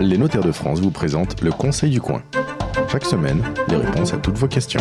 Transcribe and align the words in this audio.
Les 0.00 0.18
notaires 0.18 0.42
de 0.42 0.52
France 0.52 0.80
vous 0.80 0.90
présentent 0.90 1.40
le 1.40 1.52
Conseil 1.52 1.90
du 1.90 2.00
coin. 2.00 2.22
Chaque 2.90 3.04
semaine, 3.04 3.42
les 3.68 3.76
réponses 3.76 4.12
à 4.12 4.16
toutes 4.16 4.36
vos 4.36 4.48
questions. 4.48 4.80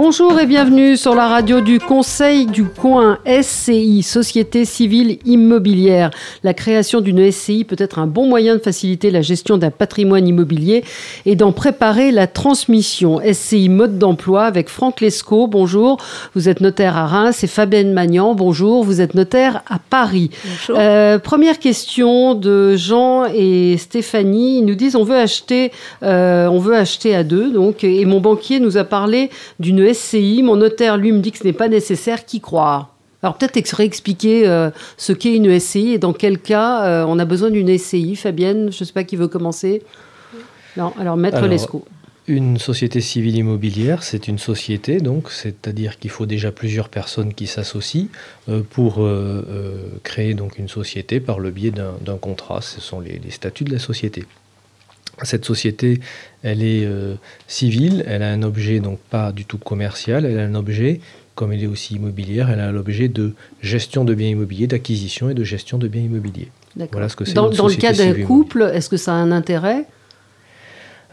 Bonjour 0.00 0.38
et 0.38 0.46
bienvenue 0.46 0.96
sur 0.96 1.16
la 1.16 1.26
radio 1.26 1.60
du 1.60 1.80
Conseil 1.80 2.46
du 2.46 2.64
coin 2.64 3.18
SCI, 3.26 4.04
Société 4.04 4.64
civile 4.64 5.18
immobilière. 5.24 6.12
La 6.44 6.54
création 6.54 7.00
d'une 7.00 7.32
SCI 7.32 7.64
peut 7.64 7.74
être 7.80 7.98
un 7.98 8.06
bon 8.06 8.28
moyen 8.28 8.54
de 8.54 8.60
faciliter 8.60 9.10
la 9.10 9.22
gestion 9.22 9.58
d'un 9.58 9.72
patrimoine 9.72 10.28
immobilier 10.28 10.84
et 11.26 11.34
d'en 11.34 11.50
préparer 11.50 12.12
la 12.12 12.28
transmission. 12.28 13.20
SCI 13.20 13.68
mode 13.68 13.98
d'emploi 13.98 14.44
avec 14.44 14.68
Franck 14.68 15.00
Lescaut, 15.00 15.48
bonjour. 15.48 15.96
Vous 16.36 16.48
êtes 16.48 16.60
notaire 16.60 16.96
à 16.96 17.06
Reims 17.08 17.42
et 17.42 17.48
Fabienne 17.48 17.92
Magnan, 17.92 18.36
bonjour. 18.36 18.84
Vous 18.84 19.00
êtes 19.00 19.14
notaire 19.14 19.64
à 19.68 19.80
Paris. 19.80 20.30
Euh, 20.70 21.18
première 21.18 21.58
question 21.58 22.36
de 22.36 22.76
Jean 22.76 23.24
et 23.34 23.76
Stéphanie. 23.78 24.58
Ils 24.58 24.64
nous 24.64 24.76
disent 24.76 24.94
on 24.94 25.02
veut 25.02 25.18
acheter, 25.18 25.72
euh, 26.04 26.46
on 26.46 26.60
veut 26.60 26.76
acheter 26.76 27.16
à 27.16 27.24
deux, 27.24 27.50
donc, 27.50 27.82
et 27.82 28.04
mon 28.04 28.20
banquier 28.20 28.60
nous 28.60 28.76
a 28.76 28.84
parlé 28.84 29.30
du 29.58 29.72
SCI. 29.92 30.42
Mon 30.42 30.56
notaire, 30.56 30.96
lui, 30.96 31.12
me 31.12 31.20
dit 31.20 31.32
que 31.32 31.38
ce 31.38 31.44
n'est 31.44 31.52
pas 31.52 31.68
nécessaire. 31.68 32.24
Qui 32.24 32.40
croire 32.40 32.94
alors 33.22 33.36
peut-être 33.36 33.72
réexpliquer 33.72 34.46
euh, 34.46 34.70
ce 34.96 35.12
qu'est 35.12 35.34
une 35.34 35.58
SCI 35.58 35.94
et 35.94 35.98
dans 35.98 36.12
quel 36.12 36.38
cas 36.38 36.84
euh, 36.84 37.04
on 37.08 37.18
a 37.18 37.24
besoin 37.24 37.50
d'une 37.50 37.76
SCI. 37.76 38.14
Fabienne, 38.14 38.70
je 38.70 38.82
ne 38.82 38.86
sais 38.86 38.92
pas 38.92 39.04
qui 39.04 39.16
veut 39.16 39.28
commencer. 39.28 39.82
Non, 40.76 40.92
alors 40.98 41.16
Maître 41.16 41.44
Lescaut. 41.46 41.84
Une 42.28 42.58
société 42.58 43.00
civile 43.00 43.36
immobilière, 43.36 44.02
c'est 44.02 44.28
une 44.28 44.38
société, 44.38 44.98
donc 44.98 45.30
c'est-à-dire 45.30 45.98
qu'il 45.98 46.10
faut 46.10 46.26
déjà 46.26 46.52
plusieurs 46.52 46.90
personnes 46.90 47.32
qui 47.32 47.46
s'associent 47.46 48.08
euh, 48.50 48.62
pour 48.68 49.00
créer 50.04 50.34
donc 50.34 50.58
une 50.58 50.68
société 50.68 51.20
par 51.20 51.40
le 51.40 51.50
biais 51.50 51.72
d'un 51.72 52.18
contrat. 52.18 52.60
Ce 52.60 52.80
sont 52.80 53.00
les 53.00 53.20
statuts 53.30 53.64
de 53.64 53.72
la 53.72 53.78
société. 53.78 54.26
Cette 55.22 55.44
société, 55.44 56.00
elle 56.42 56.62
est 56.62 56.84
euh, 56.84 57.14
civile, 57.46 58.04
elle 58.06 58.22
a 58.22 58.30
un 58.30 58.42
objet 58.42 58.80
donc 58.80 58.98
pas 59.10 59.32
du 59.32 59.44
tout 59.44 59.58
commercial, 59.58 60.24
elle 60.24 60.38
a 60.38 60.44
un 60.44 60.54
objet, 60.54 61.00
comme 61.34 61.52
elle 61.52 61.62
est 61.62 61.68
aussi 61.68 61.96
immobilière, 61.96 62.50
elle 62.50 62.60
a 62.60 62.70
l'objet 62.72 63.08
de 63.08 63.34
gestion 63.62 64.04
de 64.04 64.14
biens 64.14 64.28
immobiliers, 64.28 64.66
d'acquisition 64.66 65.30
et 65.30 65.34
de 65.34 65.44
gestion 65.44 65.78
de 65.78 65.88
biens 65.88 66.02
immobiliers. 66.02 66.48
Voilà 66.92 67.08
ce 67.08 67.16
que 67.16 67.24
c'est. 67.24 67.34
Dans, 67.34 67.50
dans 67.50 67.68
le 67.68 67.74
cas 67.74 67.92
d'un 67.92 68.14
couple, 68.24 68.70
est-ce 68.72 68.88
que 68.88 68.96
ça 68.96 69.12
a 69.12 69.16
un 69.16 69.32
intérêt? 69.32 69.86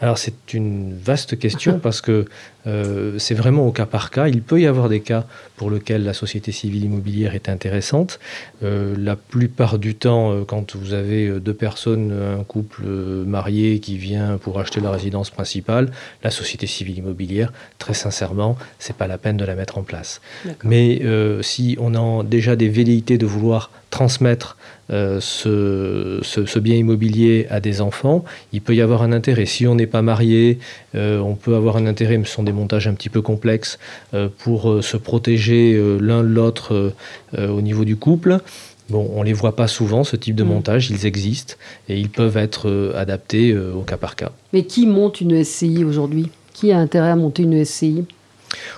Alors 0.01 0.17
c'est 0.17 0.53
une 0.53 0.93
vaste 0.93 1.39
question 1.39 1.79
parce 1.83 2.01
que 2.01 2.25
euh, 2.67 3.17
c'est 3.19 3.35
vraiment 3.35 3.67
au 3.67 3.71
cas 3.71 3.85
par 3.85 4.11
cas. 4.11 4.27
Il 4.27 4.41
peut 4.41 4.59
y 4.59 4.67
avoir 4.67 4.89
des 4.89 5.01
cas 5.01 5.25
pour 5.55 5.69
lesquels 5.71 6.03
la 6.03 6.13
société 6.13 6.51
civile 6.51 6.85
immobilière 6.85 7.35
est 7.35 7.49
intéressante. 7.49 8.19
Euh, 8.63 8.95
la 8.97 9.15
plupart 9.15 9.79
du 9.79 9.95
temps, 9.95 10.31
euh, 10.31 10.43
quand 10.45 10.75
vous 10.75 10.93
avez 10.93 11.39
deux 11.39 11.53
personnes, 11.53 12.11
un 12.11 12.43
couple 12.43 12.83
marié 12.85 13.79
qui 13.79 13.97
vient 13.97 14.37
pour 14.37 14.59
acheter 14.59 14.81
la 14.81 14.91
résidence 14.91 15.29
principale, 15.29 15.91
la 16.23 16.31
société 16.31 16.67
civile 16.67 16.99
immobilière, 16.99 17.53
très 17.77 17.93
sincèrement, 17.93 18.57
c'est 18.79 18.95
pas 18.95 19.07
la 19.07 19.17
peine 19.17 19.37
de 19.37 19.45
la 19.45 19.55
mettre 19.55 19.77
en 19.77 19.83
place. 19.83 20.21
Mais 20.63 21.01
si 21.41 21.77
on 21.79 21.95
a 21.95 22.23
déjà 22.23 22.55
des 22.55 22.69
velléités 22.69 23.17
de 23.17 23.25
vouloir 23.25 23.71
transmettre 23.89 24.57
euh, 24.91 25.19
ce, 25.19 26.59
bien 26.59 26.75
immobilier 26.75 27.47
à 27.49 27.59
des 27.59 27.81
enfants, 27.81 28.23
il 28.53 28.61
peut 28.61 28.75
y 28.75 28.81
avoir 28.81 29.01
un 29.01 29.11
intérêt. 29.11 29.45
Si 29.45 29.65
on 29.65 29.75
n'est 29.75 29.87
pas 29.87 30.01
marié, 30.01 30.59
euh, 30.95 31.19
on 31.19 31.35
peut 31.35 31.55
avoir 31.55 31.77
un 31.77 31.87
intérêt, 31.87 32.17
mais 32.17 32.25
ce 32.25 32.33
sont 32.33 32.43
des 32.43 32.51
montages 32.55 32.87
un 32.87 32.93
petit 32.93 33.09
peu 33.09 33.21
complexes, 33.21 33.77
euh, 34.13 34.29
pour 34.37 34.83
se 34.83 34.97
protéger 34.97 35.79
l'un 35.99 36.23
l'autre 36.23 36.93
au 37.37 37.61
niveau 37.61 37.85
du 37.85 37.95
couple. 37.95 38.39
Bon, 38.89 39.09
on 39.15 39.21
ne 39.21 39.25
les 39.25 39.33
voit 39.33 39.55
pas 39.55 39.67
souvent, 39.67 40.03
ce 40.03 40.15
type 40.15 40.35
de 40.35 40.43
mm. 40.43 40.47
montage, 40.47 40.89
ils 40.89 41.05
existent 41.05 41.55
et 41.89 41.99
ils 41.99 42.09
peuvent 42.09 42.37
être 42.37 42.93
adaptés 42.95 43.55
au 43.57 43.81
cas 43.81 43.97
par 43.97 44.15
cas. 44.15 44.31
Mais 44.53 44.63
qui 44.63 44.85
monte 44.87 45.21
une 45.21 45.43
SCI 45.43 45.83
aujourd'hui? 45.83 46.29
Qui 46.53 46.71
a 46.71 46.79
intérêt 46.79 47.09
à 47.09 47.15
monter 47.15 47.43
une 47.43 47.63
SCI 47.65 48.05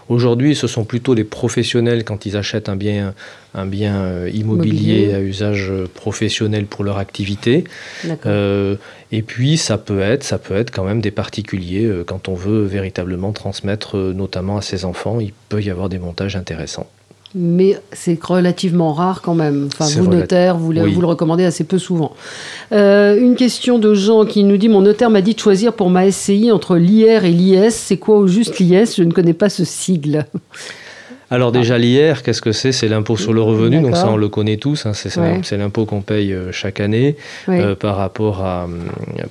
Aujourd'hui, 0.10 0.56
ce 0.56 0.68
sont 0.68 0.84
plutôt 0.84 1.14
les 1.14 1.24
professionnels 1.24 2.04
quand 2.04 2.26
ils 2.26 2.38
achètent 2.38 2.70
un 2.70 2.76
bien, 2.76 3.14
un 3.54 3.66
bien 3.66 3.96
euh, 3.98 4.32
immobilier, 4.34 5.14
à 5.14 5.22
usage 5.22 5.72
professionnel 5.94 6.66
pour 6.66 6.84
leur 6.84 6.98
activité. 6.98 7.64
Euh, 8.26 8.76
et 9.12 9.22
puis, 9.22 9.58
ça 9.58 9.78
peut 9.78 10.00
être, 10.00 10.24
ça 10.24 10.38
peut 10.38 10.56
être 10.56 10.72
quand 10.72 10.84
même 10.84 11.02
des 11.02 11.12
particuliers 11.12 11.86
euh, 11.86 12.04
quand 12.04 12.28
on 12.30 12.36
veut 12.36 12.64
véritablement 12.64 13.32
transmettre, 13.32 13.98
notamment 13.98 14.58
à 14.58 14.62
ses 14.62 14.86
enfants. 14.86 15.20
Il 15.20 15.34
peut 15.50 15.62
y 15.62 15.70
avoir 15.70 15.90
des 15.90 16.00
montages 16.00 16.36
intéressants 16.36 16.88
mais 17.36 17.78
c'est 17.92 18.22
relativement 18.24 18.94
rare 18.94 19.22
quand 19.22 19.36
même. 19.36 19.68
Enfin, 19.74 19.86
vous, 20.00 20.10
notaire, 20.10 20.58
vous, 20.58 20.74
vous, 20.74 21.02
le 21.02 21.08
recommandez 21.08 21.46
assez 21.46 21.64
peu 21.64 21.78
souvent. 21.78 22.14
Euh, 22.72 23.20
une 23.20 23.36
question 23.36 23.80
de 23.80 23.94
Jean 23.94 24.26
qui 24.26 24.44
nous 24.44 24.58
dit 24.58 24.70
Mon 24.70 24.82
notaire 24.82 25.10
m'a 25.10 25.22
dit 25.22 25.34
de 25.34 25.40
choisir 25.40 25.74
pour 25.74 25.90
ma 25.90 26.10
SCI 26.10 26.52
entre 26.52 26.78
l'IR 26.78 27.26
et 27.26 27.32
l'IS. 27.32 27.72
C'est 27.72 27.98
quoi 27.98 28.18
au 28.18 28.28
juste 28.28 28.60
l'IS 28.60 28.96
Je 28.98 29.04
ne 29.04 29.12
connais 29.12 29.34
pas 29.34 29.50
ce 29.50 29.66
sigle. 29.66 30.26
Alors 31.30 31.52
déjà 31.52 31.78
l'IR, 31.78 32.24
qu'est-ce 32.24 32.42
que 32.42 32.54
c'est? 32.54 32.72
C'est 32.72 32.88
l'impôt 32.88 33.18
sur 33.18 33.34
le 33.34 33.42
revenu, 33.42 33.82
donc 33.82 33.98
ça 33.98 34.10
on 34.10 34.16
le 34.16 34.30
connaît 34.30 34.56
tous, 34.56 34.86
hein. 34.86 34.94
c'est 34.94 35.58
l'impôt 35.58 35.86
qu'on 35.86 36.02
paye 36.02 36.32
euh, 36.32 36.54
chaque 36.54 36.80
année 36.80 37.18
euh, 37.50 37.76
par, 37.76 37.98
rapport 37.98 38.46
à, 38.46 38.68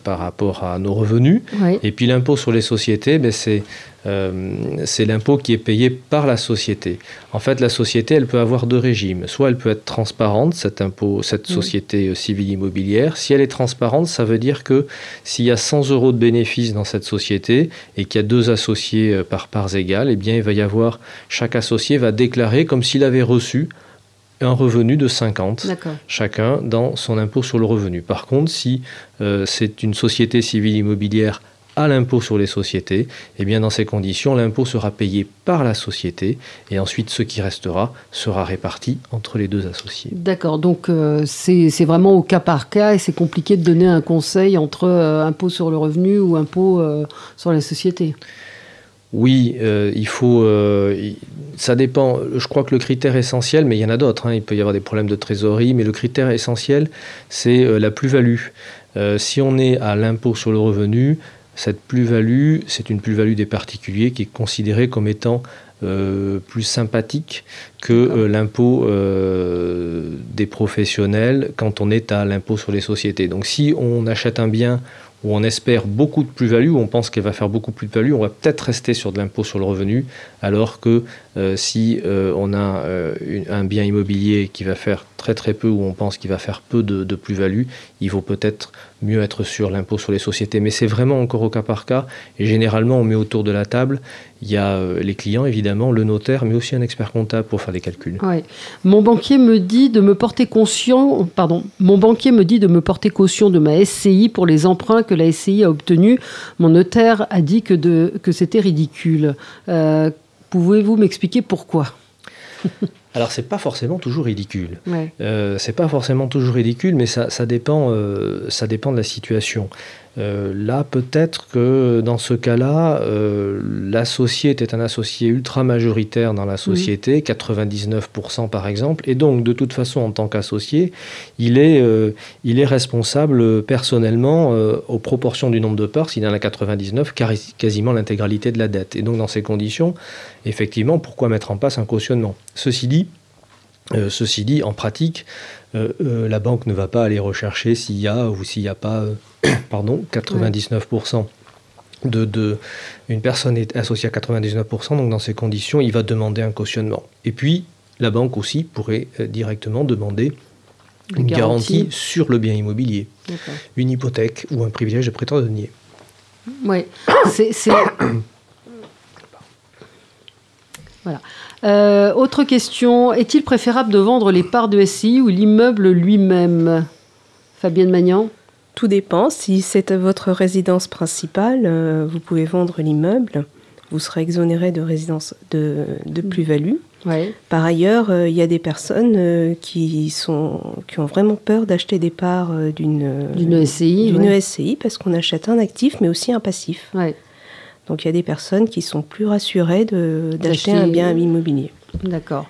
par 0.05 0.19
rapport 0.19 0.63
à 0.65 0.79
nos 0.79 0.93
revenus. 0.93 1.41
Et 1.83 1.93
puis 1.93 2.07
l'impôt 2.07 2.37
sur 2.37 2.53
les 2.53 2.61
sociétés, 2.61 3.19
ben, 3.19 3.33
c'est 3.33 3.63
euh, 4.07 4.55
c'est 4.85 5.05
l'impôt 5.05 5.37
qui 5.37 5.53
est 5.53 5.59
payé 5.59 5.91
par 5.91 6.27
la 6.27 6.37
société. 6.37 6.99
En 7.33 7.39
fait, 7.39 7.61
la 7.61 7.69
société, 7.69 8.15
elle 8.15 8.27
peut 8.27 8.39
avoir 8.39 8.67
deux 8.67 8.79
régimes. 8.79 9.27
Soit 9.27 9.49
elle 9.49 9.57
peut 9.57 9.71
être 9.71 9.85
transparente, 9.85 10.55
cet 10.55 10.81
impôt, 10.81 11.23
cette 11.23 11.47
société 11.47 12.09
euh, 12.09 12.15
civile 12.15 12.51
immobilière. 12.51 13.17
Si 13.17 13.33
elle 13.33 13.41
est 13.41 13.49
transparente, 13.49 14.07
ça 14.07 14.25
veut 14.25 14.39
dire 14.39 14.63
que 14.63 14.87
s'il 15.25 15.45
y 15.45 15.51
a 15.51 15.57
100 15.57 15.91
euros 15.91 16.13
de 16.13 16.19
bénéfices 16.19 16.73
dans 16.73 16.85
cette 16.85 17.05
société 17.05 17.71
et 17.97 18.05
qu'il 18.05 18.21
y 18.21 18.25
a 18.25 18.27
deux 18.27 18.51
associés 18.51 19.13
euh, 19.13 19.25
par 19.25 19.49
parts 19.49 19.75
égales, 19.75 20.11
eh 20.11 20.17
bien, 20.17 20.37
il 20.37 20.43
va 20.43 20.53
y 20.53 20.61
avoir, 20.61 21.01
chaque 21.29 21.57
associé 21.57 21.99
va 21.99 22.13
déclarer 22.13 22.65
comme 22.65 22.85
s'il 22.85 23.03
avait 23.03 23.23
reçu 23.23 23.69
un 24.43 24.53
revenu 24.53 24.99
de 24.99 25.09
50 25.09 25.67
chacun 26.07 26.61
dans 26.63 26.95
son 26.95 27.17
impôt 27.17 27.43
sur 27.43 27.59
le 27.59 27.65
revenu. 27.65 28.03
Par 28.03 28.27
contre, 28.27 28.53
si 28.53 28.83
c'est 29.47 29.83
une 29.83 29.95
société 29.95 30.43
civile 30.43 30.77
immobilière 30.77 31.41
à 31.77 31.89
l'impôt 31.89 32.23
sur 32.23 32.39
les 32.39 32.47
sociétés, 32.47 33.01
et 33.01 33.09
eh 33.41 33.45
bien 33.45 33.61
dans 33.61 33.71
ces 33.71 33.85
conditions, 33.85 34.35
l'impôt 34.35 34.65
sera 34.65 34.91
payé 34.91 35.27
par 35.45 35.63
la 35.63 35.75
société 35.75 36.39
et 36.71 36.79
ensuite 36.79 37.11
ce 37.11 37.23
qui 37.23 37.43
restera 37.43 37.93
sera 38.11 38.45
réparti 38.45 38.99
entre 39.13 39.37
les 39.37 39.47
deux 39.47 39.67
associés. 39.67 40.11
D'accord, 40.15 40.59
donc 40.59 40.89
euh, 40.89 41.23
c'est 41.27 41.85
vraiment 41.85 42.15
au 42.15 42.23
cas 42.23 42.41
par 42.41 42.71
cas 42.71 42.95
et 42.95 42.99
c'est 42.99 43.15
compliqué 43.15 43.59
de 43.59 43.63
donner 43.63 43.87
un 43.87 44.01
conseil 44.01 44.57
entre 44.57 44.85
euh, 44.85 45.27
impôt 45.27 45.51
sur 45.51 45.71
le 45.71 45.77
revenu 45.77 46.19
ou 46.19 46.37
impôt 46.37 46.81
euh, 46.81 47.05
sur 47.37 47.53
la 47.53 47.61
société. 47.61 48.17
Oui, 49.13 49.57
il 49.61 50.09
faut. 50.09 50.45
ça 51.57 51.75
dépend. 51.75 52.19
Je 52.35 52.47
crois 52.49 52.65
que 52.65 52.75
le 52.75 52.79
critère 52.79 53.17
essentiel, 53.17 53.65
mais 53.65 53.79
il 53.79 53.81
y 53.81 53.85
en 53.85 53.89
a 53.89 53.97
d'autres. 53.97 54.27
Hein, 54.27 54.35
il 54.35 54.43
peut 54.43 54.57
y 54.57 54.61
avoir 54.61 54.75
des 54.75 54.81
problèmes 54.81 55.07
de 55.07 55.15
trésorerie, 55.15 55.73
mais 55.73 55.85
le 55.85 55.93
critère 55.93 56.29
essentiel, 56.29 56.91
c'est 57.31 57.65
la 57.79 57.91
plus-value. 57.91 58.41
si 59.17 59.41
on 59.41 59.57
est 59.57 59.79
à 59.79 59.95
l'impôt 59.97 60.35
sur 60.35 60.51
le 60.51 60.59
revenu, 60.59 61.19
cette 61.57 61.81
plus-value, 61.81 62.61
c'est 62.67 62.91
une 62.91 63.01
plus-value 63.01 63.35
des 63.35 63.47
particuliers 63.47 64.13
qui 64.13 64.23
est 64.23 64.33
considérée 64.33 64.89
comme 64.89 65.09
étant 65.09 65.43
euh, 65.83 66.39
plus 66.39 66.63
sympathique 66.63 67.45
que 67.83 67.93
euh, 67.93 68.29
l'impôt 68.29 68.87
euh, 68.87 70.15
des 70.33 70.47
professionnels 70.47 71.53
quand 71.57 71.83
on 71.83 71.91
est 71.91 72.13
à 72.13 72.25
l'impôt 72.25 72.57
sur 72.57 72.73
les 72.73 72.81
sociétés. 72.81 73.29
Donc 73.29 73.45
si 73.45 73.75
on 73.77 74.07
achète 74.07 74.39
un 74.39 74.49
bien 74.49 74.81
où 75.23 75.35
on 75.37 75.43
espère 75.43 75.87
beaucoup 75.87 76.23
de 76.23 76.29
plus-value, 76.29 76.71
où 76.71 76.79
on 76.79 76.87
pense 76.87 77.11
qu'elle 77.11 77.25
va 77.25 77.33
faire 77.33 77.51
beaucoup 77.51 77.73
plus 77.73 77.89
de 77.89 77.93
plus-value, 77.93 78.15
on 78.15 78.21
va 78.21 78.31
peut-être 78.31 78.63
rester 78.63 78.95
sur 78.95 79.13
de 79.13 79.19
l'impôt 79.19 79.45
sur 79.45 79.59
le 79.59 79.65
revenu, 79.67 80.07
alors 80.41 80.79
que 80.79 81.05
si 81.57 82.01
on 82.05 82.53
a 82.53 82.85
un 83.51 83.65
bien 83.65 83.83
immobilier 83.83 84.51
qui 84.53 84.63
va 84.63 84.75
faire 84.75 85.05
très 85.17 85.35
très 85.35 85.55
peu, 85.55 85.69
où 85.69 85.83
on 85.83 85.93
pense 85.93 86.19
qu'il 86.19 86.31
va 86.31 86.39
faire 86.39 86.61
peu 86.61 86.83
de, 86.83 87.05
de 87.05 87.15
plus-value, 87.15 87.65
il 88.01 88.11
vaut 88.11 88.21
peut-être 88.21 88.73
mieux 89.03 89.23
être 89.23 89.43
sur 89.43 89.71
l'impôt 89.71 89.99
sur 89.99 90.13
les 90.13 90.19
sociétés. 90.19 90.61
Mais 90.61 90.71
c'est 90.71 90.87
vraiment 90.87 91.21
encore 91.21 91.43
au 91.43 91.51
cas 91.51 91.63
par 91.63 91.85
cas. 91.85 92.07
Et 92.39 92.47
généralement, 92.47 92.99
on 92.99 93.05
met 93.05 93.15
autour 93.15 93.45
de 93.45 93.51
la 93.51 93.65
table, 93.65 94.01
il 94.43 94.51
y 94.51 94.57
a 94.57 94.77
euh, 94.77 95.01
les 95.01 95.15
clients, 95.15 95.47
évidemment, 95.47 95.93
le 95.93 96.05
notaire, 96.05 96.45
mais 96.45 96.55
aussi 96.55 96.75
un 96.77 96.83
expert 96.83 97.13
comptable 97.13 97.47
pour 97.49 97.61
faire 97.61 97.73
des 97.73 97.81
calculs. 97.81 98.19
Mon 98.85 99.03
banquier 99.03 99.39
me 99.39 99.59
dit 99.59 99.91
de 99.91 100.01
me 100.01 100.15
porter 100.15 100.47
caution, 100.47 101.27
pardon, 101.27 101.65
mon 101.81 101.99
banquier 101.99 102.33
me 102.33 102.45
dit 102.45 102.59
de 102.59 102.67
me 102.67 102.81
porter 102.81 103.11
caution 103.11 103.51
de 103.51 103.59
ma 103.59 103.85
SCI 103.85 104.29
pour 104.29 104.47
les 104.47 104.67
emprunts 104.67 105.03
que 105.03 105.15
la 105.15 105.31
SCI 105.33 105.65
a 105.65 105.71
obtenus. 105.71 106.19
Mon 106.59 106.69
notaire 106.69 107.27
a 107.31 107.41
dit 107.41 107.63
que, 107.63 107.75
de, 107.75 108.13
que 108.23 108.33
c'était 108.33 108.61
ridicule. 108.61 109.37
Euh, 109.69 110.11
pouvez-vous 110.51 110.97
m'expliquer 110.97 111.43
pourquoi? 111.43 111.93
Alors 113.17 113.33
c'est 113.33 113.49
pas 113.49 113.57
forcément 113.57 113.99
toujours 113.99 114.27
ridicule. 114.27 114.79
Euh, 115.23 115.57
c'est 115.59 115.73
pas 115.73 115.89
forcément 115.89 116.27
toujours 116.27 116.55
ridicule, 116.55 116.95
mais 116.95 117.07
ça, 117.07 117.47
dépend, 117.47 117.89
euh, 117.91 118.45
ça 118.51 118.67
dépend 118.67 118.93
de 118.93 118.99
la 118.99 119.03
situation. 119.03 119.71
Euh, 120.19 120.53
là, 120.55 120.85
peut-être 120.85 121.47
que 121.49 122.03
dans 122.03 122.19
ce 122.19 122.35
cas-là, 122.35 123.01
l'associé 123.63 124.51
était 124.51 124.75
un 124.75 124.81
associé 124.81 125.29
ultra 125.29 125.65
majoritaire 125.65 126.35
dans 126.35 126.45
la 126.45 126.59
société, 126.59 127.23
99% 127.23 128.51
par 128.51 128.67
exemple, 128.67 129.09
et 129.09 129.15
donc 129.15 129.43
de 129.43 129.53
toute 129.55 129.73
façon, 129.73 130.01
en 130.01 130.11
tant 130.11 130.29
qu'associé, 130.29 130.93
il 131.39 131.59
est, 131.59 131.83
il 132.45 132.61
est 132.61 132.67
responsable 132.67 133.63
personnellement 133.63 134.51
aux 134.89 134.99
proportions 134.99 135.49
du 135.49 135.61
nombre 135.61 135.77
de 135.77 135.87
parts, 135.87 136.11
s'il 136.11 136.27
en 136.27 136.33
a 136.33 136.39
99, 136.39 137.15
quasiment 137.57 137.93
l'intégralité 137.93 138.53
de 138.53 138.59
la 138.59 138.69
dette. 138.69 138.95
Et 138.97 139.03
donc 139.03 139.17
dans 139.17 139.29
ces 139.29 139.43
conditions, 139.43 139.95
effectivement, 140.45 140.99
pourquoi 140.99 141.29
mettre 141.29 141.51
en 141.51 141.57
place 141.57 141.79
un 141.79 141.85
cautionnement? 141.85 142.35
Ceci 142.55 142.89
dit, 142.89 143.06
euh, 143.95 144.11
ceci 144.11 144.45
dit, 144.45 144.63
en 144.63 144.73
pratique, 144.73 145.27
euh, 145.75 145.93
euh, 146.01 146.29
la 146.29 146.39
banque 146.39 146.67
ne 146.67 146.73
va 146.73 146.89
pas 146.89 147.05
aller 147.05 147.19
rechercher 147.19 147.75
s'il 147.75 147.99
y 147.99 148.09
a 148.09 148.29
ou 148.29 148.43
s'il 148.45 148.63
n'y 148.63 148.69
a 148.69 148.75
pas 148.75 149.05
pardon, 149.71 150.05
99%. 150.13 151.27
De, 152.05 152.59
une 153.09 153.21
personne 153.21 153.57
est 153.57 153.75
associée 153.75 154.09
à 154.09 154.13
99%, 154.13 154.97
donc 154.97 155.11
dans 155.11 155.19
ces 155.19 155.35
conditions, 155.35 155.81
il 155.81 155.93
va 155.93 156.03
demander 156.03 156.43
un 156.43 156.53
cautionnement. 156.53 157.03
Et 157.25 157.33
puis, 157.33 157.65
la 157.99 158.11
banque 158.11 158.37
aussi 158.37 158.65
pourrait 158.65 159.09
directement 159.19 159.83
demander 159.83 160.33
une 161.17 161.27
garantie. 161.27 161.89
sur 161.91 162.31
le 162.31 162.39
bien 162.39 162.53
immobilier, 162.53 163.09
une 163.77 163.91
hypothèque 163.91 164.47
ou 164.51 164.63
un 164.63 164.71
privilège 164.71 165.11
de 165.11 165.41
denier. 165.41 165.71
Oui, 166.65 166.85
c'est 167.33 167.53
voilà. 171.07 171.21
Euh, 171.63 172.13
autre 172.15 172.43
question, 172.43 173.13
est-il 173.13 173.45
préférable 173.45 173.93
de 173.93 173.99
vendre 173.99 174.33
les 174.33 174.43
parts 174.43 174.69
de 174.69 174.85
SCI 174.85 175.21
ou 175.21 175.29
l'immeuble 175.29 175.89
lui-même? 175.89 176.85
Fabienne 177.59 177.91
Magnan 177.91 178.29
Tout 178.75 178.89
dépend. 178.89 179.31
Si 179.31 179.63
c'est 179.63 179.93
votre 179.93 180.33
résidence 180.33 180.89
principale, 180.89 181.63
euh, 181.65 182.09
vous 182.11 182.19
pouvez 182.19 182.45
vendre 182.45 182.75
l'immeuble. 182.79 183.45
Vous 183.93 184.01
serez 184.01 184.23
exonéré 184.23 184.73
de 184.73 184.81
résidence 184.81 185.37
de, 185.53 185.87
plus-value. 186.29 186.75
Par 187.49 187.65
ailleurs, 187.65 188.11
euh, 188.11 188.29
il 188.29 188.35
y 188.35 188.43
a 188.43 188.49
des 188.49 188.59
personnes 188.59 189.55
qui, 189.61 190.11
sont, 190.11 190.61
qui 190.89 190.99
ont 190.99 191.07
vraiment 191.07 191.37
peur 191.37 191.67
d'acheter 191.67 192.01
des 192.01 192.11
parts 192.11 192.51
d'une 192.75 193.65
SCI, 193.65 194.13
SCI 194.41 194.75
parce 194.75 194.99
qu'on 194.99 195.15
achète 195.15 195.49
un 195.49 195.61
actif 195.61 196.01
mais 196.01 196.09
aussi 196.09 196.33
un 196.33 196.41
passif. 196.41 196.91
Donc 197.89 198.05
il 198.05 198.09
y 198.09 198.11
a 198.11 198.13
des 198.13 198.23
personnes 198.23 198.69
qui 198.69 198.83
sont 198.83 199.03
plus 199.03 199.27
rassurées 199.27 199.85
d'acheter 199.85 200.73
un 200.73 200.89
bien 200.89 201.17
immobilier. 201.17 201.73
D'accord. 202.03 202.47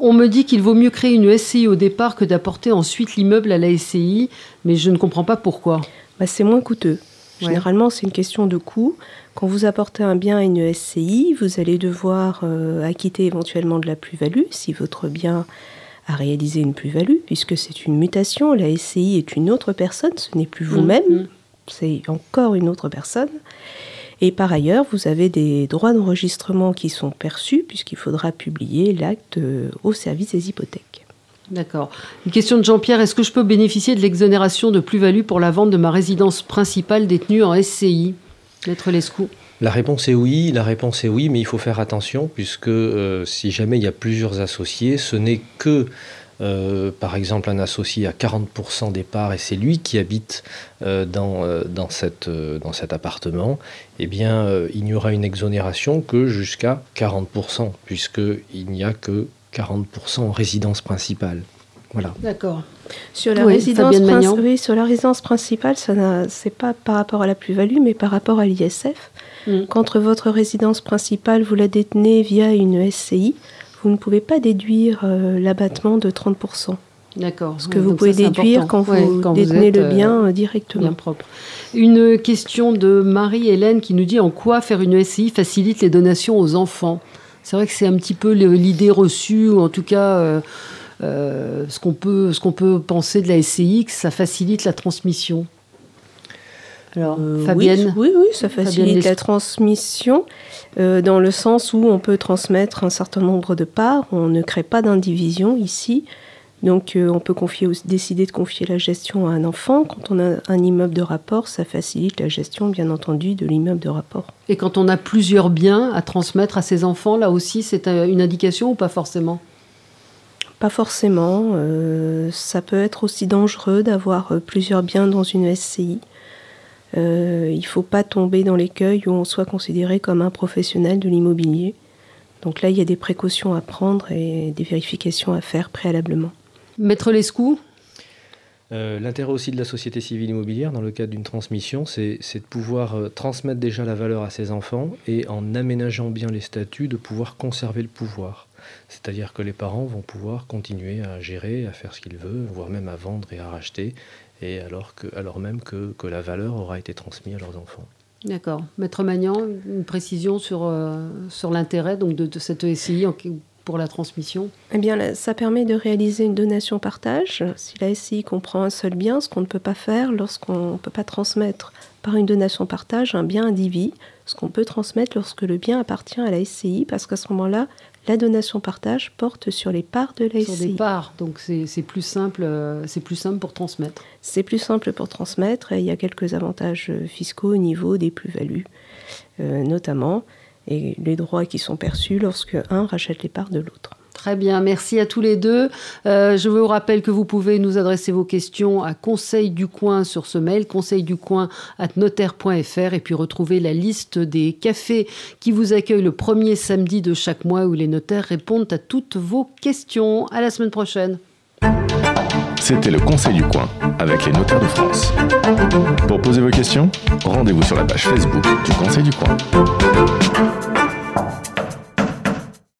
On 0.00 0.12
me 0.12 0.26
dit 0.26 0.44
qu'il 0.44 0.62
vaut 0.62 0.74
mieux 0.74 0.90
créer 0.90 1.14
une 1.14 1.36
SCI 1.36 1.66
au 1.66 1.74
départ 1.74 2.14
que 2.14 2.24
d'apporter 2.24 2.70
ensuite 2.70 3.16
l'immeuble 3.16 3.50
à 3.50 3.58
la 3.58 3.76
SCI, 3.76 4.30
mais 4.64 4.76
je 4.76 4.90
ne 4.90 4.96
comprends 4.96 5.24
pas 5.24 5.36
pourquoi. 5.36 5.80
Bah, 6.20 6.26
c'est 6.26 6.44
moins 6.44 6.60
coûteux. 6.60 6.98
Généralement, 7.40 7.90
c'est 7.90 8.02
une 8.02 8.12
question 8.12 8.46
de 8.46 8.56
coût. 8.56 8.96
Quand 9.34 9.46
vous 9.46 9.64
apportez 9.64 10.02
un 10.02 10.16
bien 10.16 10.38
à 10.38 10.42
une 10.42 10.72
SCI, 10.72 11.36
vous 11.40 11.60
allez 11.60 11.78
devoir 11.78 12.40
euh, 12.42 12.82
acquitter 12.82 13.26
éventuellement 13.26 13.78
de 13.78 13.86
la 13.86 13.94
plus-value 13.94 14.46
si 14.50 14.72
votre 14.72 15.08
bien 15.08 15.46
a 16.08 16.14
réalisé 16.14 16.60
une 16.60 16.74
plus-value, 16.74 17.18
puisque 17.26 17.56
c'est 17.56 17.84
une 17.84 17.96
mutation. 17.96 18.54
La 18.54 18.74
SCI 18.76 19.18
est 19.18 19.36
une 19.36 19.50
autre 19.50 19.72
personne, 19.72 20.16
ce 20.16 20.36
n'est 20.36 20.46
plus 20.46 20.64
vous-même, 20.64 21.04
mm, 21.08 21.14
mm. 21.14 21.28
c'est 21.68 22.02
encore 22.08 22.54
une 22.54 22.68
autre 22.68 22.88
personne. 22.88 23.28
Et 24.20 24.32
par 24.32 24.52
ailleurs, 24.52 24.84
vous 24.90 25.06
avez 25.06 25.28
des 25.28 25.66
droits 25.66 25.92
d'enregistrement 25.92 26.72
qui 26.72 26.88
sont 26.88 27.10
perçus 27.10 27.64
puisqu'il 27.66 27.96
faudra 27.96 28.32
publier 28.32 28.92
l'acte 28.92 29.38
euh, 29.38 29.70
au 29.84 29.92
service 29.92 30.32
des 30.32 30.48
hypothèques. 30.48 31.06
D'accord. 31.50 31.90
Une 32.26 32.32
question 32.32 32.58
de 32.58 32.62
Jean-Pierre, 32.62 33.00
est-ce 33.00 33.14
que 33.14 33.22
je 33.22 33.32
peux 33.32 33.42
bénéficier 33.42 33.94
de 33.94 34.00
l'exonération 34.00 34.70
de 34.70 34.80
plus-value 34.80 35.22
pour 35.22 35.40
la 35.40 35.50
vente 35.50 35.70
de 35.70 35.76
ma 35.76 35.90
résidence 35.90 36.42
principale 36.42 37.06
détenue 37.06 37.42
en 37.42 37.60
SCI 37.60 38.14
Maître 38.66 38.90
Lescou 38.90 39.28
la 39.60 39.72
réponse 39.72 40.06
est 40.06 40.14
oui, 40.14 40.52
la 40.52 40.62
réponse 40.62 41.02
est 41.02 41.08
oui, 41.08 41.28
mais 41.28 41.40
il 41.40 41.44
faut 41.44 41.58
faire 41.58 41.80
attention 41.80 42.30
puisque 42.32 42.68
euh, 42.68 43.24
si 43.24 43.50
jamais 43.50 43.76
il 43.76 43.82
y 43.82 43.88
a 43.88 43.92
plusieurs 43.92 44.40
associés, 44.40 44.98
ce 44.98 45.16
n'est 45.16 45.40
que 45.58 45.86
euh, 46.40 46.92
par 46.92 47.16
exemple 47.16 47.50
un 47.50 47.58
associé 47.58 48.06
à 48.06 48.12
40% 48.12 48.92
des 48.92 49.02
parts 49.02 49.32
et 49.32 49.38
c'est 49.38 49.56
lui 49.56 49.80
qui 49.80 49.98
habite 49.98 50.44
euh, 50.82 51.04
dans, 51.04 51.44
euh, 51.44 51.64
dans, 51.64 51.90
cette, 51.90 52.30
dans 52.30 52.72
cet 52.72 52.92
appartement, 52.92 53.58
eh 53.98 54.06
bien, 54.06 54.48
il 54.72 54.84
n'y 54.84 54.94
aura 54.94 55.12
une 55.12 55.24
exonération 55.24 56.00
que 56.00 56.26
jusqu'à 56.26 56.82
40%, 56.96 57.72
puisqu'il 57.84 58.70
n'y 58.70 58.84
a 58.84 58.92
que 58.92 59.26
40% 59.52 60.20
en 60.20 60.30
résidence 60.30 60.80
principale. 60.80 61.42
Voilà. 61.92 62.14
D'accord. 62.20 62.62
Sur 63.14 63.34
la, 63.34 63.44
résidence 63.46 63.96
oui, 64.38 64.58
sur 64.58 64.74
la 64.74 64.84
résidence 64.84 65.20
principale, 65.20 65.76
ce 65.76 65.92
n'est 65.92 66.50
pas 66.50 66.74
par 66.74 66.96
rapport 66.96 67.22
à 67.22 67.26
la 67.26 67.34
plus-value, 67.34 67.78
mais 67.82 67.94
par 67.94 68.10
rapport 68.10 68.38
à 68.38 68.46
l'ISF. 68.46 69.10
Mm. 69.46 69.64
Quand 69.68 69.96
votre 69.96 70.30
résidence 70.30 70.80
principale, 70.80 71.42
vous 71.42 71.54
la 71.54 71.68
détenez 71.68 72.22
via 72.22 72.52
une 72.52 72.90
SCI, 72.90 73.34
vous 73.82 73.90
ne 73.90 73.96
pouvez 73.96 74.20
pas 74.20 74.40
déduire 74.40 75.00
euh, 75.04 75.38
l'abattement 75.38 75.98
de 75.98 76.10
30%. 76.10 76.76
D'accord. 77.16 77.56
Ce 77.58 77.68
que 77.68 77.78
vous 77.78 77.94
pouvez 77.94 78.12
déduire 78.12 78.66
quand 78.66 78.82
vous 78.82 79.22
détenez 79.32 79.70
le 79.70 79.88
bien 79.88 80.26
euh, 80.26 80.32
directement. 80.32 80.82
Bien 80.82 80.92
propre. 80.92 81.24
Une 81.74 82.18
question 82.18 82.72
de 82.72 83.00
Marie-Hélène 83.00 83.80
qui 83.80 83.94
nous 83.94 84.04
dit 84.04 84.20
en 84.20 84.30
quoi 84.30 84.60
faire 84.60 84.80
une 84.80 85.02
SCI 85.02 85.30
facilite 85.30 85.80
les 85.80 85.90
donations 85.90 86.38
aux 86.38 86.54
enfants? 86.54 87.00
C'est 87.42 87.56
vrai 87.56 87.66
que 87.66 87.72
c'est 87.72 87.86
un 87.86 87.96
petit 87.96 88.14
peu 88.14 88.32
l'idée 88.32 88.90
reçue, 88.90 89.48
ou 89.48 89.60
en 89.60 89.68
tout 89.68 89.82
cas 89.82 90.42
euh, 91.02 91.64
ce 91.68 91.78
qu'on 91.78 91.92
peut, 91.92 92.32
qu'on 92.42 92.52
peut 92.52 92.80
penser 92.80 93.22
de 93.22 93.28
la 93.28 93.40
SCI, 93.42 93.84
que 93.86 93.92
ça 93.92 94.10
facilite 94.10 94.64
la 94.64 94.72
transmission. 94.72 95.46
Alors, 96.98 97.18
Fabienne 97.46 97.94
oui, 97.96 98.12
oui, 98.16 98.26
ça 98.32 98.48
facilite 98.48 99.04
la 99.04 99.14
transmission. 99.14 100.24
Euh, 100.78 101.00
dans 101.00 101.20
le 101.20 101.30
sens 101.30 101.72
où 101.72 101.86
on 101.86 101.98
peut 101.98 102.18
transmettre 102.18 102.84
un 102.84 102.90
certain 102.90 103.20
nombre 103.20 103.54
de 103.54 103.64
parts, 103.64 104.04
on 104.12 104.28
ne 104.28 104.42
crée 104.42 104.62
pas 104.62 104.82
d'indivision 104.82 105.56
ici. 105.56 106.04
Donc 106.64 106.96
euh, 106.96 107.08
on 107.08 107.20
peut 107.20 107.34
confier, 107.34 107.68
décider 107.84 108.26
de 108.26 108.32
confier 108.32 108.66
la 108.66 108.78
gestion 108.78 109.28
à 109.28 109.30
un 109.30 109.44
enfant. 109.44 109.84
Quand 109.84 110.10
on 110.10 110.18
a 110.18 110.38
un 110.48 110.58
immeuble 110.58 110.94
de 110.94 111.02
rapport, 111.02 111.46
ça 111.46 111.64
facilite 111.64 112.18
la 112.20 112.28
gestion, 112.28 112.68
bien 112.68 112.90
entendu, 112.90 113.36
de 113.36 113.46
l'immeuble 113.46 113.78
de 113.78 113.88
rapport. 113.88 114.26
Et 114.48 114.56
quand 114.56 114.76
on 114.76 114.88
a 114.88 114.96
plusieurs 114.96 115.50
biens 115.50 115.92
à 115.94 116.02
transmettre 116.02 116.58
à 116.58 116.62
ses 116.62 116.82
enfants, 116.82 117.16
là 117.16 117.30
aussi, 117.30 117.62
c'est 117.62 117.86
euh, 117.86 118.06
une 118.06 118.20
indication 118.20 118.72
ou 118.72 118.74
pas 118.74 118.88
forcément? 118.88 119.40
Pas 120.58 120.70
forcément. 120.70 121.54
ça 122.32 122.62
peut 122.62 122.82
être 122.82 123.04
aussi 123.04 123.28
dangereux 123.28 123.84
d'avoir 123.84 124.32
plusieurs 124.44 124.82
biens 124.82 125.06
dans 125.06 125.22
une 125.22 125.54
SCI. 125.54 126.00
Euh, 126.96 127.50
il 127.52 127.60
ne 127.60 127.66
faut 127.66 127.82
pas 127.82 128.02
tomber 128.02 128.44
dans 128.44 128.56
l'écueil 128.56 129.02
où 129.06 129.10
on 129.10 129.24
soit 129.24 129.44
considéré 129.44 130.00
comme 130.00 130.22
un 130.22 130.30
professionnel 130.30 130.98
de 130.98 131.08
l'immobilier. 131.08 131.74
Donc 132.42 132.62
là, 132.62 132.70
il 132.70 132.78
y 132.78 132.80
a 132.80 132.84
des 132.84 132.96
précautions 132.96 133.54
à 133.54 133.60
prendre 133.60 134.10
et 134.10 134.52
des 134.52 134.64
vérifications 134.64 135.32
à 135.32 135.40
faire 135.40 135.70
préalablement. 135.70 136.32
Maître 136.78 137.10
Lescou 137.12 137.58
euh, 138.70 139.00
L'intérêt 139.00 139.32
aussi 139.32 139.50
de 139.50 139.56
la 139.56 139.64
société 139.64 140.00
civile 140.00 140.30
immobilière 140.30 140.72
dans 140.72 140.80
le 140.80 140.90
cadre 140.90 141.10
d'une 141.10 141.24
transmission, 141.24 141.84
c'est 141.84 142.18
de 142.34 142.44
pouvoir 142.48 142.94
euh, 142.94 143.08
transmettre 143.08 143.60
déjà 143.60 143.84
la 143.84 143.94
valeur 143.94 144.22
à 144.22 144.30
ses 144.30 144.50
enfants 144.50 144.90
et 145.06 145.26
en 145.28 145.54
aménageant 145.54 146.10
bien 146.10 146.28
les 146.28 146.40
statuts, 146.40 146.88
de 146.88 146.96
pouvoir 146.96 147.36
conserver 147.36 147.82
le 147.82 147.88
pouvoir. 147.88 148.47
C'est-à-dire 148.88 149.32
que 149.32 149.42
les 149.42 149.52
parents 149.52 149.84
vont 149.84 150.02
pouvoir 150.02 150.46
continuer 150.46 151.02
à 151.02 151.20
gérer, 151.20 151.66
à 151.66 151.72
faire 151.72 151.94
ce 151.94 152.00
qu'ils 152.00 152.16
veulent, 152.16 152.46
voire 152.46 152.68
même 152.68 152.88
à 152.88 152.96
vendre 152.96 153.32
et 153.32 153.38
à 153.38 153.48
racheter, 153.48 153.94
et 154.40 154.60
alors, 154.60 154.94
même 155.38 155.60
que, 155.60 155.94
la 156.06 156.20
valeur 156.20 156.54
aura 156.54 156.78
été 156.78 156.94
transmise 156.94 157.34
à 157.34 157.38
leurs 157.38 157.58
enfants. 157.58 157.84
D'accord. 158.24 158.62
Maître 158.78 159.04
Magnan, 159.04 159.34
une 159.66 159.84
précision 159.84 160.38
sur, 160.38 160.64
euh, 160.64 161.08
l'intérêt 161.50 161.96
de, 161.96 162.12
de, 162.12 162.38
cette 162.38 162.74
SCI 162.74 163.06
pour 163.68 163.76
la 163.76 163.86
transmission 163.86 164.48
Eh 164.72 164.78
bien, 164.78 165.12
ça 165.14 165.34
permet 165.34 165.66
de 165.66 165.74
réaliser 165.74 166.24
une 166.24 166.34
donation-partage. 166.34 167.44
Si 167.56 167.74
la 167.82 167.94
SCI 167.94 168.24
comprend 168.24 168.62
un 168.62 168.70
seul 168.70 168.94
bien, 168.94 169.20
ce 169.20 169.28
qu'on 169.28 169.42
ne 169.42 169.46
peut 169.46 169.58
pas 169.58 169.74
faire 169.74 170.10
lorsqu'on 170.10 170.72
ne 170.72 170.78
peut 170.78 170.90
pas 170.90 171.04
transmettre 171.04 171.74
par 172.00 172.16
une 172.16 172.24
donation-partage 172.24 173.14
un 173.14 173.24
bien 173.24 173.44
indivis, 173.44 173.92
ce 174.24 174.34
qu'on 174.34 174.48
peut 174.48 174.64
transmettre 174.64 175.18
lorsque 175.18 175.42
le 175.42 175.58
bien 175.58 175.78
appartient 175.78 176.18
à 176.18 176.30
la 176.30 176.42
SCI, 176.42 176.86
parce 176.88 177.06
qu'à 177.06 177.16
ce 177.16 177.30
moment-là, 177.30 177.68
la 178.06 178.16
donation 178.16 178.58
partage 178.58 179.12
porte 179.18 179.50
sur 179.50 179.70
les 179.70 179.82
parts 179.82 180.14
de 180.16 180.24
la 180.24 180.40
SCI. 180.40 180.44
Sur 180.44 180.66
des 180.66 180.72
parts, 180.72 181.12
donc 181.18 181.38
c'est 181.38 181.82
plus 181.82 182.00
simple, 182.00 182.44
euh, 182.44 182.86
c'est 182.86 183.00
plus 183.00 183.16
simple 183.16 183.36
pour 183.36 183.52
transmettre. 183.52 184.02
C'est 184.22 184.44
plus 184.44 184.58
simple 184.58 184.94
pour 184.94 185.10
transmettre 185.10 185.72
et 185.72 185.80
il 185.80 185.84
y 185.84 185.90
a 185.90 185.96
quelques 185.96 186.32
avantages 186.32 186.90
fiscaux 187.06 187.52
au 187.52 187.58
niveau 187.58 187.98
des 187.98 188.10
plus-values, 188.10 188.64
euh, 189.40 189.62
notamment, 189.62 190.24
et 190.68 190.94
les 191.02 191.16
droits 191.16 191.46
qui 191.46 191.58
sont 191.58 191.76
perçus 191.76 192.18
lorsque 192.18 192.56
un 192.70 192.86
rachète 192.86 193.22
les 193.22 193.28
parts 193.28 193.50
de 193.50 193.60
l'autre. 193.60 193.90
Très 194.18 194.34
bien, 194.34 194.60
merci 194.60 194.98
à 194.98 195.06
tous 195.06 195.20
les 195.20 195.36
deux. 195.36 195.70
Euh, 196.04 196.36
je 196.36 196.48
vous 196.48 196.66
rappelle 196.66 197.02
que 197.02 197.12
vous 197.12 197.24
pouvez 197.24 197.60
nous 197.60 197.78
adresser 197.78 198.10
vos 198.10 198.24
questions 198.24 198.82
à 198.82 198.92
Conseil 198.92 199.50
du 199.50 199.68
Coin 199.68 200.02
sur 200.02 200.26
ce 200.26 200.38
mail, 200.38 200.66
conseilducoin 200.66 201.48
notaire.fr 201.96 202.94
et 202.94 202.98
puis 202.98 203.14
retrouver 203.14 203.60
la 203.60 203.72
liste 203.72 204.18
des 204.18 204.54
cafés 204.54 205.06
qui 205.38 205.52
vous 205.52 205.72
accueillent 205.72 206.02
le 206.02 206.10
premier 206.10 206.56
samedi 206.56 207.00
de 207.00 207.14
chaque 207.14 207.44
mois 207.44 207.66
où 207.66 207.74
les 207.74 207.86
notaires 207.86 208.24
répondent 208.24 208.72
à 208.72 208.78
toutes 208.78 209.16
vos 209.16 209.48
questions. 209.60 210.26
À 210.26 210.40
la 210.40 210.50
semaine 210.50 210.70
prochaine. 210.70 211.18
C'était 212.60 212.90
le 212.90 212.98
Conseil 212.98 213.34
du 213.34 213.44
Coin 213.44 213.68
avec 214.00 214.26
les 214.26 214.32
notaires 214.32 214.60
de 214.60 214.66
France. 214.66 215.12
Pour 216.08 216.20
poser 216.20 216.40
vos 216.40 216.50
questions, 216.50 216.90
rendez-vous 217.24 217.62
sur 217.62 217.76
la 217.76 217.84
page 217.84 218.08
Facebook 218.08 218.44
du 218.64 218.72
Conseil 218.72 219.04
du 219.04 219.10
Coin. 219.10 219.36